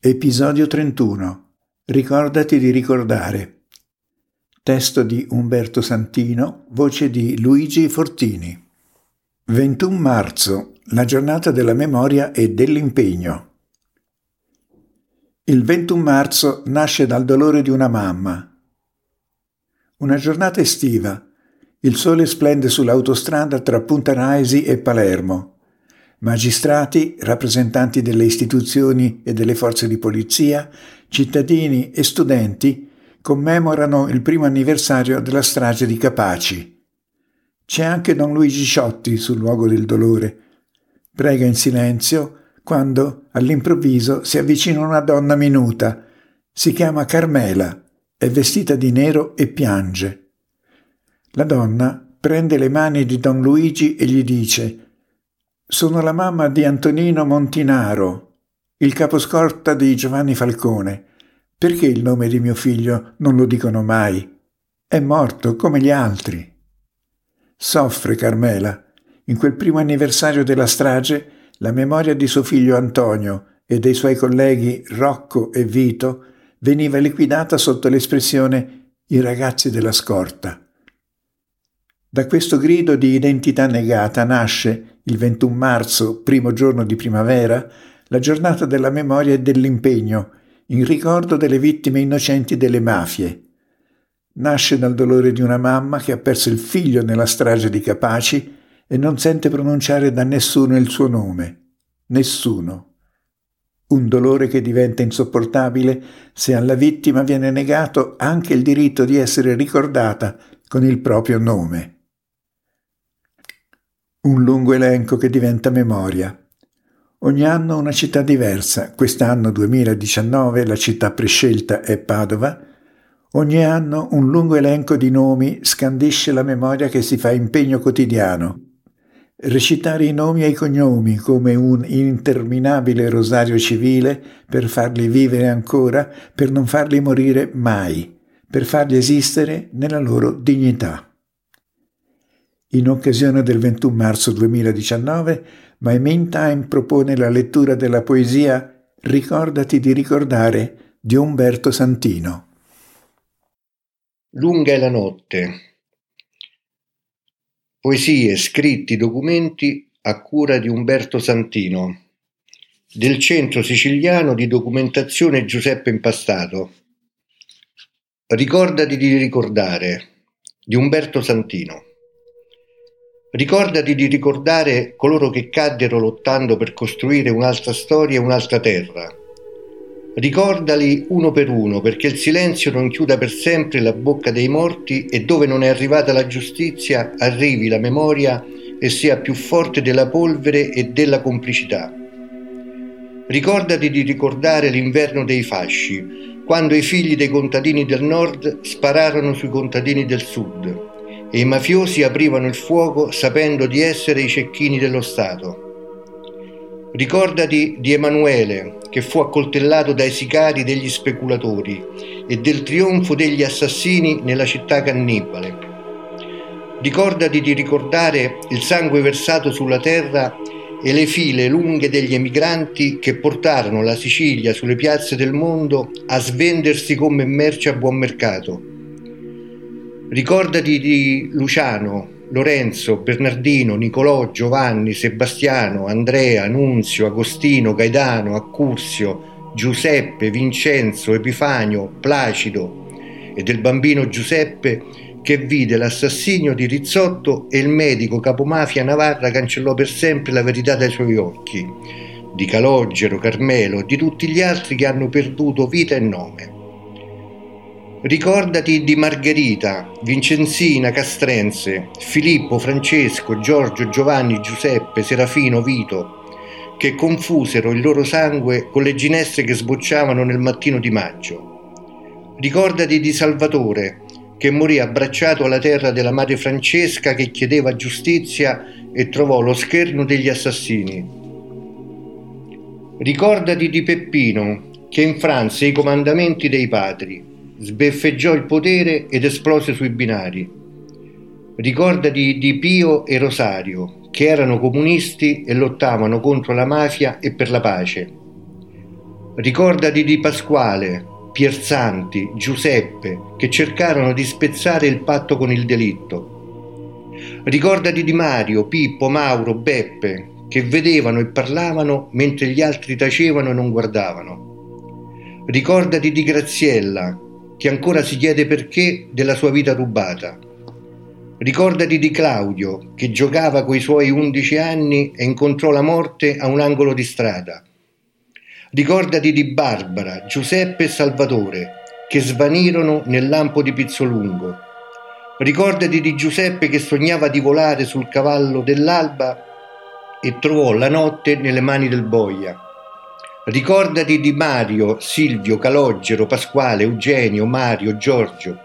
Episodio 0.00 0.68
31. 0.68 1.54
Ricordati 1.86 2.60
di 2.60 2.70
ricordare. 2.70 3.62
Testo 4.62 5.02
di 5.02 5.26
Umberto 5.30 5.80
Santino, 5.80 6.66
voce 6.68 7.10
di 7.10 7.40
Luigi 7.40 7.88
Fortini. 7.88 8.64
21 9.46 9.98
marzo, 9.98 10.74
la 10.92 11.04
giornata 11.04 11.50
della 11.50 11.74
memoria 11.74 12.30
e 12.30 12.50
dell'impegno. 12.50 13.54
Il 15.42 15.64
21 15.64 16.00
marzo 16.00 16.62
nasce 16.66 17.04
dal 17.04 17.24
dolore 17.24 17.60
di 17.62 17.70
una 17.70 17.88
mamma. 17.88 18.56
Una 19.96 20.16
giornata 20.16 20.60
estiva. 20.60 21.26
Il 21.80 21.96
sole 21.96 22.24
splende 22.26 22.68
sull'autostrada 22.68 23.58
tra 23.58 23.80
Punta 23.80 24.12
Raisi 24.12 24.62
e 24.62 24.78
Palermo. 24.78 25.57
Magistrati, 26.20 27.14
rappresentanti 27.20 28.02
delle 28.02 28.24
istituzioni 28.24 29.20
e 29.22 29.32
delle 29.32 29.54
forze 29.54 29.86
di 29.86 29.98
polizia, 29.98 30.68
cittadini 31.08 31.92
e 31.92 32.02
studenti 32.02 32.90
commemorano 33.22 34.08
il 34.08 34.20
primo 34.20 34.44
anniversario 34.44 35.20
della 35.20 35.42
strage 35.42 35.86
di 35.86 35.96
Capaci. 35.96 36.84
C'è 37.64 37.84
anche 37.84 38.16
Don 38.16 38.32
Luigi 38.32 38.64
Ciotti 38.64 39.16
sul 39.16 39.38
luogo 39.38 39.68
del 39.68 39.84
dolore. 39.84 40.36
Prega 41.14 41.44
in 41.44 41.54
silenzio 41.54 42.38
quando 42.64 43.26
all'improvviso 43.32 44.24
si 44.24 44.38
avvicina 44.38 44.84
una 44.84 45.00
donna 45.00 45.36
minuta. 45.36 46.04
Si 46.52 46.72
chiama 46.72 47.04
Carmela, 47.04 47.80
è 48.16 48.28
vestita 48.28 48.74
di 48.74 48.90
nero 48.90 49.36
e 49.36 49.46
piange. 49.46 50.30
La 51.32 51.44
donna 51.44 52.04
prende 52.18 52.58
le 52.58 52.68
mani 52.68 53.04
di 53.04 53.20
Don 53.20 53.40
Luigi 53.40 53.94
e 53.94 54.04
gli 54.06 54.24
dice 54.24 54.86
sono 55.70 56.00
la 56.00 56.12
mamma 56.12 56.48
di 56.48 56.64
Antonino 56.64 57.26
Montinaro, 57.26 58.36
il 58.78 58.94
caposcorta 58.94 59.74
di 59.74 59.94
Giovanni 59.94 60.34
Falcone. 60.34 61.04
Perché 61.58 61.84
il 61.84 62.02
nome 62.02 62.28
di 62.28 62.40
mio 62.40 62.54
figlio 62.54 63.12
non 63.18 63.36
lo 63.36 63.44
dicono 63.44 63.82
mai? 63.82 64.36
È 64.86 64.98
morto 64.98 65.56
come 65.56 65.78
gli 65.80 65.90
altri. 65.90 66.50
Soffre 67.54 68.14
Carmela. 68.14 68.82
In 69.24 69.36
quel 69.36 69.56
primo 69.56 69.78
anniversario 69.78 70.42
della 70.42 70.66
strage, 70.66 71.50
la 71.58 71.72
memoria 71.72 72.14
di 72.14 72.26
suo 72.26 72.42
figlio 72.42 72.74
Antonio 72.74 73.58
e 73.66 73.78
dei 73.78 73.92
suoi 73.92 74.16
colleghi 74.16 74.82
Rocco 74.86 75.52
e 75.52 75.64
Vito 75.64 76.24
veniva 76.60 76.96
liquidata 76.96 77.58
sotto 77.58 77.88
l'espressione 77.88 78.92
i 79.08 79.20
ragazzi 79.20 79.70
della 79.70 79.92
scorta. 79.92 80.66
Da 82.08 82.26
questo 82.26 82.56
grido 82.56 82.96
di 82.96 83.08
identità 83.08 83.66
negata 83.66 84.24
nasce 84.24 84.97
il 85.08 85.16
21 85.16 85.54
marzo, 85.54 86.22
primo 86.22 86.52
giorno 86.52 86.84
di 86.84 86.94
primavera, 86.94 87.66
la 88.08 88.18
giornata 88.18 88.66
della 88.66 88.90
memoria 88.90 89.34
e 89.34 89.40
dell'impegno, 89.40 90.30
in 90.66 90.84
ricordo 90.84 91.36
delle 91.36 91.58
vittime 91.58 92.00
innocenti 92.00 92.56
delle 92.56 92.80
mafie. 92.80 93.42
Nasce 94.34 94.78
dal 94.78 94.94
dolore 94.94 95.32
di 95.32 95.40
una 95.40 95.56
mamma 95.56 95.98
che 95.98 96.12
ha 96.12 96.18
perso 96.18 96.50
il 96.50 96.58
figlio 96.58 97.02
nella 97.02 97.26
strage 97.26 97.70
di 97.70 97.80
Capaci 97.80 98.56
e 98.86 98.96
non 98.96 99.18
sente 99.18 99.48
pronunciare 99.48 100.12
da 100.12 100.24
nessuno 100.24 100.76
il 100.76 100.88
suo 100.88 101.08
nome. 101.08 101.70
Nessuno. 102.06 102.84
Un 103.88 104.06
dolore 104.08 104.46
che 104.46 104.60
diventa 104.60 105.02
insopportabile 105.02 106.02
se 106.34 106.54
alla 106.54 106.74
vittima 106.74 107.22
viene 107.22 107.50
negato 107.50 108.14
anche 108.18 108.52
il 108.52 108.62
diritto 108.62 109.04
di 109.04 109.16
essere 109.16 109.54
ricordata 109.54 110.36
con 110.68 110.84
il 110.84 111.00
proprio 111.00 111.38
nome. 111.38 111.97
Un 114.20 114.42
lungo 114.42 114.72
elenco 114.72 115.16
che 115.16 115.30
diventa 115.30 115.70
memoria. 115.70 116.36
Ogni 117.20 117.44
anno 117.44 117.78
una 117.78 117.92
città 117.92 118.20
diversa, 118.20 118.92
quest'anno 118.92 119.52
2019 119.52 120.66
la 120.66 120.74
città 120.74 121.12
prescelta 121.12 121.82
è 121.82 121.98
Padova. 121.98 122.58
Ogni 123.34 123.64
anno 123.64 124.08
un 124.10 124.28
lungo 124.28 124.56
elenco 124.56 124.96
di 124.96 125.10
nomi 125.10 125.60
scandisce 125.62 126.32
la 126.32 126.42
memoria 126.42 126.88
che 126.88 127.00
si 127.00 127.16
fa 127.16 127.30
impegno 127.30 127.78
quotidiano. 127.78 128.60
Recitare 129.36 130.06
i 130.06 130.12
nomi 130.12 130.42
e 130.42 130.48
i 130.48 130.54
cognomi 130.54 131.14
come 131.14 131.54
un 131.54 131.84
interminabile 131.86 133.08
rosario 133.08 133.56
civile 133.56 134.20
per 134.50 134.66
farli 134.66 135.06
vivere 135.06 135.46
ancora, 135.46 136.10
per 136.34 136.50
non 136.50 136.66
farli 136.66 136.98
morire 136.98 137.48
mai, 137.54 138.18
per 138.50 138.64
farli 138.64 138.96
esistere 138.96 139.68
nella 139.74 140.00
loro 140.00 140.32
dignità. 140.32 141.07
In 142.72 142.86
occasione 142.86 143.42
del 143.42 143.56
21 143.56 143.94
marzo 143.94 144.30
2019, 144.30 145.44
My 145.78 145.98
Meantime 145.98 146.66
propone 146.66 147.16
la 147.16 147.30
lettura 147.30 147.74
della 147.74 148.02
poesia 148.02 148.92
Ricordati 149.00 149.80
di 149.80 149.94
ricordare 149.94 150.96
di 151.00 151.14
Umberto 151.14 151.70
Santino. 151.70 152.48
Lunga 154.32 154.74
è 154.74 154.76
la 154.76 154.90
notte. 154.90 155.76
Poesie, 157.80 158.36
scritti, 158.36 158.98
documenti 158.98 159.88
a 160.02 160.20
cura 160.20 160.58
di 160.58 160.68
Umberto 160.68 161.18
Santino, 161.18 162.02
del 162.92 163.18
Centro 163.18 163.62
Siciliano 163.62 164.34
di 164.34 164.46
Documentazione 164.46 165.46
Giuseppe 165.46 165.88
Impastato. 165.88 166.74
Ricordati 168.26 168.98
di 168.98 169.16
ricordare 169.16 170.26
di 170.62 170.76
Umberto 170.76 171.22
Santino. 171.22 171.87
Ricordati 173.30 173.94
di 173.94 174.06
ricordare 174.06 174.94
coloro 174.96 175.28
che 175.28 175.50
caddero 175.50 175.98
lottando 175.98 176.56
per 176.56 176.72
costruire 176.72 177.28
un'altra 177.28 177.74
storia 177.74 178.16
e 178.16 178.22
un'altra 178.22 178.58
terra. 178.58 179.14
Ricordali 180.14 181.04
uno 181.10 181.30
per 181.30 181.50
uno 181.50 181.82
perché 181.82 182.06
il 182.06 182.16
silenzio 182.16 182.70
non 182.70 182.88
chiuda 182.88 183.18
per 183.18 183.28
sempre 183.28 183.80
la 183.80 183.92
bocca 183.92 184.30
dei 184.30 184.48
morti 184.48 185.04
e 185.04 185.26
dove 185.26 185.44
non 185.44 185.62
è 185.62 185.66
arrivata 185.66 186.14
la 186.14 186.26
giustizia 186.26 187.12
arrivi 187.18 187.68
la 187.68 187.76
memoria 187.76 188.42
e 188.80 188.88
sia 188.88 189.18
più 189.18 189.34
forte 189.34 189.82
della 189.82 190.08
polvere 190.08 190.70
e 190.70 190.84
della 190.84 191.20
complicità. 191.20 191.92
Ricordati 193.26 193.90
di 193.90 194.00
ricordare 194.04 194.70
l'inverno 194.70 195.26
dei 195.26 195.42
fasci, 195.42 196.42
quando 196.46 196.74
i 196.74 196.80
figli 196.80 197.14
dei 197.14 197.28
contadini 197.28 197.84
del 197.84 198.02
nord 198.02 198.62
spararono 198.62 199.34
sui 199.34 199.50
contadini 199.50 200.06
del 200.06 200.22
sud 200.22 200.96
e 201.30 201.40
i 201.40 201.44
mafiosi 201.44 202.02
aprivano 202.02 202.46
il 202.46 202.54
fuoco 202.54 203.10
sapendo 203.10 203.66
di 203.66 203.80
essere 203.80 204.22
i 204.22 204.28
cecchini 204.28 204.78
dello 204.78 205.00
Stato. 205.00 205.66
Ricordati 206.92 207.76
di 207.80 207.92
Emanuele, 207.92 208.78
che 208.88 209.02
fu 209.02 209.18
accoltellato 209.18 209.92
dai 209.92 210.10
sicari 210.10 210.64
degli 210.64 210.88
speculatori 210.88 211.84
e 212.26 212.38
del 212.38 212.62
trionfo 212.62 213.14
degli 213.14 213.42
assassini 213.42 214.20
nella 214.22 214.46
città 214.46 214.82
cannibale. 214.82 215.66
Ricordati 216.80 217.40
di 217.40 217.52
ricordare 217.52 218.38
il 218.50 218.62
sangue 218.62 219.02
versato 219.02 219.50
sulla 219.50 219.78
terra 219.80 220.34
e 220.82 220.92
le 220.92 221.06
file 221.06 221.48
lunghe 221.48 221.90
degli 221.90 222.14
emigranti 222.14 222.98
che 223.00 223.16
portarono 223.16 223.82
la 223.82 223.96
Sicilia 223.96 224.52
sulle 224.54 224.76
piazze 224.76 225.16
del 225.16 225.32
mondo 225.32 225.90
a 226.06 226.20
svendersi 226.20 226.94
come 226.94 227.24
merce 227.24 227.68
a 227.68 227.72
buon 227.74 227.96
mercato 227.96 228.76
Ricordati 230.10 230.78
di 230.78 231.28
Luciano, 231.32 232.08
Lorenzo, 232.30 232.96
Bernardino, 232.96 233.76
Nicolò, 233.76 234.30
Giovanni, 234.30 234.94
Sebastiano, 234.94 235.84
Andrea, 235.84 236.48
Nunzio, 236.48 237.06
Agostino, 237.06 237.74
Gaetano, 237.74 238.34
Accursio, 238.34 239.52
Giuseppe, 239.54 240.30
Vincenzo, 240.30 241.12
Epifanio, 241.12 241.92
Placido 242.00 242.86
e 243.34 243.42
del 243.42 243.58
bambino 243.58 244.08
Giuseppe 244.08 244.82
che 245.20 245.36
vide 245.36 245.76
l'assassinio 245.76 246.54
di 246.54 246.64
Rizzotto 246.64 247.50
e 247.50 247.58
il 247.58 247.68
medico 247.68 248.18
capomafia 248.18 248.82
Navarra 248.84 249.30
cancellò 249.30 249.74
per 249.74 249.88
sempre 249.88 250.32
la 250.32 250.42
verità 250.42 250.74
dai 250.74 250.90
suoi 250.90 251.16
occhi, 251.16 251.66
di 252.34 252.46
Calogero, 252.46 253.18
Carmelo 253.18 253.80
e 253.80 253.84
di 253.84 253.98
tutti 253.98 254.26
gli 254.30 254.40
altri 254.40 254.74
che 254.74 254.86
hanno 254.86 255.10
perduto 255.10 255.66
vita 255.66 255.96
e 255.96 256.00
nome. 256.00 256.57
Ricordati 258.00 258.84
di 258.84 258.94
Margherita, 258.94 259.90
Vincenzina, 260.02 260.92
Castrense, 260.92 261.88
Filippo, 261.98 262.60
Francesco, 262.60 263.40
Giorgio, 263.40 263.88
Giovanni, 263.88 264.40
Giuseppe, 264.40 265.02
Serafino, 265.02 265.62
Vito, 265.62 266.76
che 266.78 266.94
confusero 266.94 267.72
il 267.72 267.80
loro 267.80 268.04
sangue 268.04 268.68
con 268.70 268.84
le 268.84 268.94
ginestre 268.94 269.42
che 269.42 269.54
sbocciavano 269.54 270.22
nel 270.22 270.38
mattino 270.38 270.78
di 270.78 270.90
maggio. 270.90 272.36
Ricordati 272.38 273.00
di 273.00 273.12
Salvatore, 273.12 274.02
che 274.38 274.52
morì 274.52 274.78
abbracciato 274.78 275.44
alla 275.44 275.58
terra 275.58 275.90
della 275.90 276.12
madre 276.12 276.36
Francesca 276.36 277.14
che 277.14 277.32
chiedeva 277.32 277.74
giustizia 277.74 278.64
e 278.92 279.08
trovò 279.08 279.40
lo 279.40 279.54
scherno 279.54 280.04
degli 280.04 280.28
assassini. 280.28 281.04
Ricordati 282.98 283.68
di 283.68 283.82
Peppino, 283.82 284.86
che 284.88 285.02
infranse 285.02 285.66
i 285.66 285.72
comandamenti 285.72 286.48
dei 286.48 286.68
padri 286.68 287.36
sbeffeggiò 287.58 288.34
il 288.34 288.44
potere 288.44 289.08
ed 289.08 289.24
esplose 289.24 289.74
sui 289.74 289.90
binari. 289.90 290.48
Ricordati 291.56 292.38
di 292.38 292.58
Pio 292.58 293.04
e 293.04 293.18
Rosario, 293.18 294.08
che 294.10 294.26
erano 294.26 294.60
comunisti 294.60 295.42
e 295.42 295.54
lottavano 295.54 296.20
contro 296.20 296.54
la 296.54 296.64
mafia 296.64 297.18
e 297.18 297.32
per 297.32 297.50
la 297.50 297.60
pace. 297.60 298.12
Ricordati 299.34 300.04
di 300.04 300.20
Pasquale, 300.20 301.04
Piersanti, 301.32 302.30
Giuseppe, 302.34 303.18
che 303.36 303.50
cercarono 303.50 304.12
di 304.12 304.24
spezzare 304.24 304.86
il 304.86 305.00
patto 305.02 305.36
con 305.36 305.50
il 305.50 305.64
delitto. 305.64 307.10
Ricordati 307.44 308.04
di 308.04 308.12
Mario, 308.12 308.66
Pippo, 308.66 309.08
Mauro, 309.08 309.54
Beppe, 309.54 310.30
che 310.48 310.62
vedevano 310.62 311.20
e 311.20 311.26
parlavano 311.26 312.08
mentre 312.12 312.48
gli 312.48 312.62
altri 312.62 312.96
tacevano 312.96 313.50
e 313.50 313.52
non 313.52 313.70
guardavano. 313.70 315.44
Ricordati 315.46 316.10
di 316.12 316.22
Graziella, 316.22 317.18
che 317.58 317.68
ancora 317.68 318.02
si 318.02 318.16
chiede 318.16 318.46
perché 318.46 319.08
della 319.10 319.34
sua 319.34 319.50
vita 319.50 319.74
rubata. 319.74 320.38
Ricordati 321.38 321.98
di 321.98 322.10
Claudio, 322.10 322.94
che 322.94 323.10
giocava 323.10 323.64
coi 323.64 323.80
suoi 323.80 324.10
undici 324.10 324.56
anni 324.56 325.12
e 325.14 325.24
incontrò 325.24 325.70
la 325.70 325.82
morte 325.82 326.36
a 326.36 326.46
un 326.46 326.60
angolo 326.60 326.94
di 326.94 327.04
strada. 327.04 327.62
Ricordati 328.70 329.32
di 329.32 329.52
Barbara, 329.52 330.26
Giuseppe 330.26 330.84
e 330.84 330.88
Salvatore, 330.88 331.72
che 332.08 332.20
svanirono 332.20 333.02
nel 333.06 333.28
lampo 333.28 333.62
di 333.62 333.72
Pizzolungo. 333.72 334.56
Ricordati 335.38 336.00
di 336.00 336.14
Giuseppe 336.14 336.68
che 336.68 336.78
sognava 336.78 337.28
di 337.28 337.40
volare 337.40 337.84
sul 337.84 338.08
cavallo 338.08 338.62
dell'alba 338.62 339.44
e 340.20 340.38
trovò 340.40 340.72
la 340.72 340.88
notte 340.88 341.36
nelle 341.36 341.60
mani 341.60 341.88
del 341.88 342.02
boia. 342.02 342.67
Ricordati 343.50 344.20
di 344.20 344.32
Mario, 344.32 344.98
Silvio, 345.00 345.56
Calogero, 345.56 346.26
Pasquale, 346.26 346.82
Eugenio, 346.82 347.46
Mario, 347.46 347.96
Giorgio, 347.96 348.58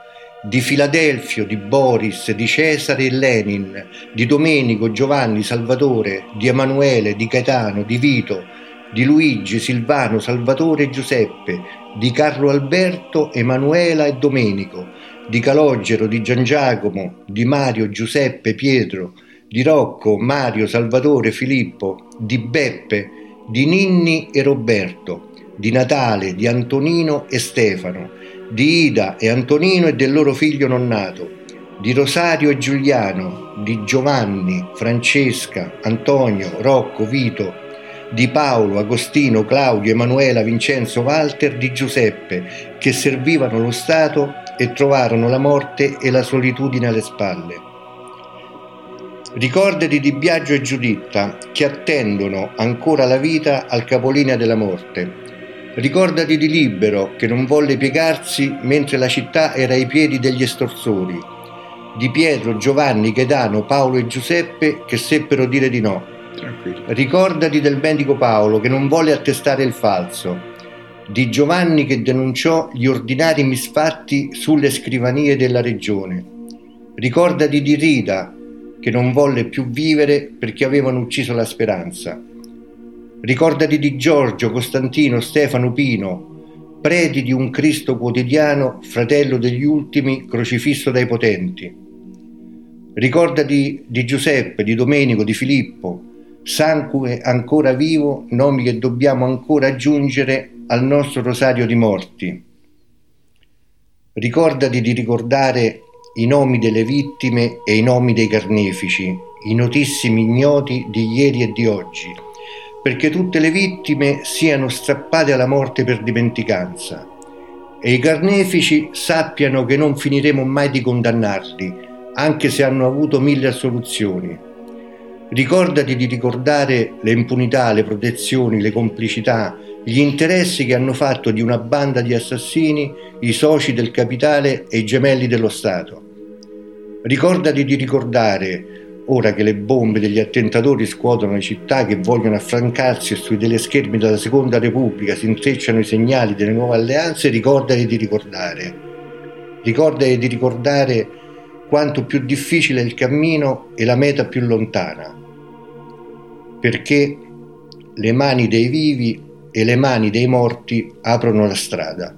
di 0.43 0.59
Filadelfio, 0.59 1.45
di 1.45 1.55
Boris, 1.55 2.29
di 2.31 2.45
Cesare 2.45 3.05
e 3.05 3.09
Lenin, 3.09 3.85
di 4.11 4.25
Domenico, 4.25 4.91
Giovanni, 4.91 5.41
Salvatore, 5.41 6.25
di 6.35 6.49
Emanuele, 6.49 7.15
di 7.15 7.27
Gaetano, 7.27 7.83
di 7.83 7.97
Vito, 7.97 8.43
di 8.91 9.05
Luigi, 9.05 9.57
Silvano, 9.57 10.19
Salvatore 10.19 10.83
e 10.83 10.89
Giuseppe, 10.89 11.61
di 11.97 12.11
Carlo 12.11 12.49
Alberto, 12.49 13.31
Emanuela 13.31 14.05
e 14.05 14.17
Domenico, 14.17 14.85
di 15.29 15.39
Calogero, 15.39 16.07
di 16.07 16.21
Gian 16.21 16.43
Giacomo, 16.43 17.23
di 17.25 17.45
Mario, 17.45 17.87
Giuseppe, 17.87 18.53
Pietro, 18.53 19.13
di 19.47 19.63
Rocco, 19.63 20.17
Mario, 20.17 20.67
Salvatore, 20.67 21.31
Filippo, 21.31 22.09
di 22.19 22.37
Beppe, 22.37 23.22
di 23.47 23.65
Ninni 23.65 24.29
e 24.31 24.41
Roberto, 24.41 25.29
di 25.55 25.71
Natale, 25.71 26.35
di 26.35 26.47
Antonino 26.47 27.25
e 27.29 27.39
Stefano, 27.39 28.09
di 28.49 28.85
Ida 28.85 29.17
e 29.17 29.29
Antonino 29.29 29.87
e 29.87 29.95
del 29.95 30.13
loro 30.13 30.33
figlio 30.33 30.67
non 30.67 30.87
nato, 30.87 31.29
di 31.79 31.91
Rosario 31.91 32.49
e 32.49 32.57
Giuliano, 32.57 33.55
di 33.63 33.83
Giovanni, 33.83 34.65
Francesca, 34.75 35.79
Antonio, 35.81 36.49
Rocco, 36.59 37.05
Vito, 37.05 37.53
di 38.11 38.29
Paolo, 38.29 38.77
Agostino, 38.77 39.43
Claudio, 39.43 39.91
Emanuela, 39.91 40.43
Vincenzo, 40.43 41.01
Walter, 41.01 41.57
di 41.57 41.73
Giuseppe, 41.73 42.75
che 42.79 42.93
servivano 42.93 43.59
lo 43.59 43.71
Stato 43.71 44.33
e 44.57 44.71
trovarono 44.71 45.27
la 45.27 45.39
morte 45.39 45.97
e 45.99 46.11
la 46.11 46.21
solitudine 46.21 46.87
alle 46.87 47.01
spalle. 47.01 47.72
Ricordati 49.35 49.99
di 49.99 50.11
Biagio 50.11 50.53
e 50.53 50.61
Giuditta 50.61 51.39
che 51.51 51.65
attendono 51.65 52.51
ancora 52.55 53.05
la 53.05 53.17
vita 53.17 53.65
al 53.67 53.83
capolinea 53.83 54.35
della 54.35 54.53
morte. 54.53 55.11
Ricordati 55.73 56.37
di 56.37 56.47
Libero 56.47 57.15
che 57.17 57.25
non 57.25 57.47
volle 57.47 57.75
piegarsi 57.75 58.55
mentre 58.61 58.97
la 58.97 59.07
città 59.07 59.55
era 59.55 59.73
ai 59.73 59.87
piedi 59.87 60.19
degli 60.19 60.43
estorsori. 60.43 61.17
Di 61.97 62.11
Pietro, 62.11 62.57
Giovanni, 62.57 63.11
Gaetano, 63.11 63.65
Paolo 63.65 63.97
e 63.97 64.05
Giuseppe 64.05 64.83
che 64.85 64.97
seppero 64.97 65.47
dire 65.47 65.67
di 65.67 65.81
no. 65.81 66.05
Tranquillo. 66.35 66.83
Ricordati 66.89 67.59
del 67.59 67.79
medico 67.81 68.15
Paolo 68.15 68.59
che 68.59 68.69
non 68.69 68.87
volle 68.87 69.13
attestare 69.13 69.63
il 69.63 69.73
falso. 69.73 70.39
Di 71.07 71.31
Giovanni 71.31 71.87
che 71.87 72.03
denunciò 72.03 72.69
gli 72.71 72.85
ordinari 72.85 73.43
misfatti 73.43 74.29
sulle 74.31 74.69
scrivanie 74.69 75.35
della 75.35 75.61
regione. 75.61 76.23
Ricordati 76.93 77.63
di 77.63 77.73
Rita 77.73 78.35
che 78.83 78.91
non 78.91 79.13
volle 79.13 79.45
più 79.45 79.69
vivere 79.69 80.29
perché 80.37 80.65
avevano 80.65 80.99
ucciso 80.99 81.33
la 81.33 81.45
speranza. 81.45 82.21
Ricordati 83.21 83.79
di 83.79 83.95
Giorgio, 83.95 84.51
Costantino, 84.51 85.21
Stefano, 85.21 85.71
Pino, 85.71 86.79
preti 86.81 87.23
di 87.23 87.31
un 87.31 87.49
Cristo 87.49 87.97
quotidiano, 87.97 88.79
fratello 88.81 89.37
degli 89.37 89.63
ultimi, 89.63 90.25
crocifisso 90.25 90.91
dai 90.91 91.07
potenti. 91.07 91.73
Ricordati 92.93 93.85
di 93.87 94.03
Giuseppe, 94.03 94.65
di 94.65 94.75
Domenico, 94.75 95.23
di 95.23 95.33
Filippo, 95.33 96.03
sangue 96.43 97.21
ancora 97.21 97.71
vivo, 97.71 98.25
nomi 98.31 98.63
che 98.63 98.79
dobbiamo 98.79 99.23
ancora 99.23 99.67
aggiungere 99.67 100.51
al 100.67 100.83
nostro 100.83 101.21
rosario 101.21 101.65
di 101.65 101.75
morti. 101.75 102.43
Ricordati 104.11 104.81
di 104.81 104.91
ricordare 104.91 105.79
i 106.13 106.25
nomi 106.25 106.59
delle 106.59 106.83
vittime 106.83 107.61
e 107.63 107.75
i 107.75 107.81
nomi 107.81 108.13
dei 108.13 108.27
carnefici, 108.27 109.17
i 109.45 109.53
notissimi 109.53 110.21
ignoti 110.21 110.85
di 110.89 111.11
ieri 111.11 111.43
e 111.43 111.51
di 111.51 111.65
oggi, 111.65 112.13
perché 112.81 113.09
tutte 113.09 113.39
le 113.39 113.51
vittime 113.51 114.19
siano 114.23 114.69
strappate 114.69 115.33
alla 115.33 115.47
morte 115.47 115.83
per 115.83 116.03
dimenticanza 116.03 117.07
e 117.85 117.91
i 117.91 117.99
carnefici 117.99 118.91
sappiano 118.93 119.65
che 119.65 119.75
non 119.75 119.97
finiremo 119.97 120.45
mai 120.45 120.69
di 120.69 120.79
condannarli, 120.79 121.73
anche 122.13 122.49
se 122.49 122.63
hanno 122.63 122.87
avuto 122.87 123.19
mille 123.19 123.47
assoluzioni. 123.47 124.39
Ricordati 125.27 125.97
di 125.97 126.05
ricordare 126.05 126.93
le 127.01 127.11
impunità, 127.11 127.73
le 127.73 127.83
protezioni, 127.83 128.61
le 128.61 128.71
complicità, 128.71 129.57
gli 129.83 129.99
interessi 129.99 130.65
che 130.65 130.75
hanno 130.75 130.93
fatto 130.93 131.31
di 131.31 131.41
una 131.41 131.57
banda 131.57 131.99
di 131.99 132.13
assassini 132.13 132.89
i 133.19 133.33
soci 133.33 133.73
del 133.73 133.91
capitale 133.91 134.65
e 134.69 134.77
i 134.77 134.85
gemelli 134.85 135.27
dello 135.27 135.49
Stato. 135.49 136.02
Ricordati 137.05 137.65
di 137.65 137.75
ricordare, 137.75 139.03
ora 139.07 139.33
che 139.33 139.43
le 139.43 139.55
bombe 139.55 139.99
degli 139.99 140.19
attentatori 140.19 140.85
scuotono 140.85 141.33
le 141.33 141.41
città 141.41 141.85
che 141.85 141.97
vogliono 141.97 142.37
affrancarsi 142.37 143.11
e 143.11 143.17
sui 143.17 143.35
teleschermi 143.35 143.97
della 143.97 144.15
Seconda 144.15 144.57
Repubblica 144.57 145.13
si 145.13 145.25
intrecciano 145.25 145.79
i 145.79 145.83
segnali 145.83 146.33
delle 146.33 146.53
nuove 146.53 146.77
alleanze, 146.77 147.27
ricordati 147.27 147.85
di 147.85 147.97
ricordare. 147.97 148.73
Ricordati 149.63 150.17
di 150.17 150.27
ricordare 150.27 151.05
quanto 151.67 152.05
più 152.05 152.19
difficile 152.19 152.79
è 152.79 152.85
il 152.85 152.93
cammino 152.93 153.71
e 153.75 153.83
la 153.83 153.97
meta 153.97 154.23
più 154.23 154.39
lontana, 154.39 155.13
perché 156.61 157.17
le 157.95 158.11
mani 158.13 158.47
dei 158.47 158.69
vivi 158.69 159.21
e 159.51 159.63
le 159.65 159.75
mani 159.75 160.09
dei 160.09 160.27
morti 160.27 160.89
aprono 161.01 161.45
la 161.47 161.55
strada. 161.55 162.15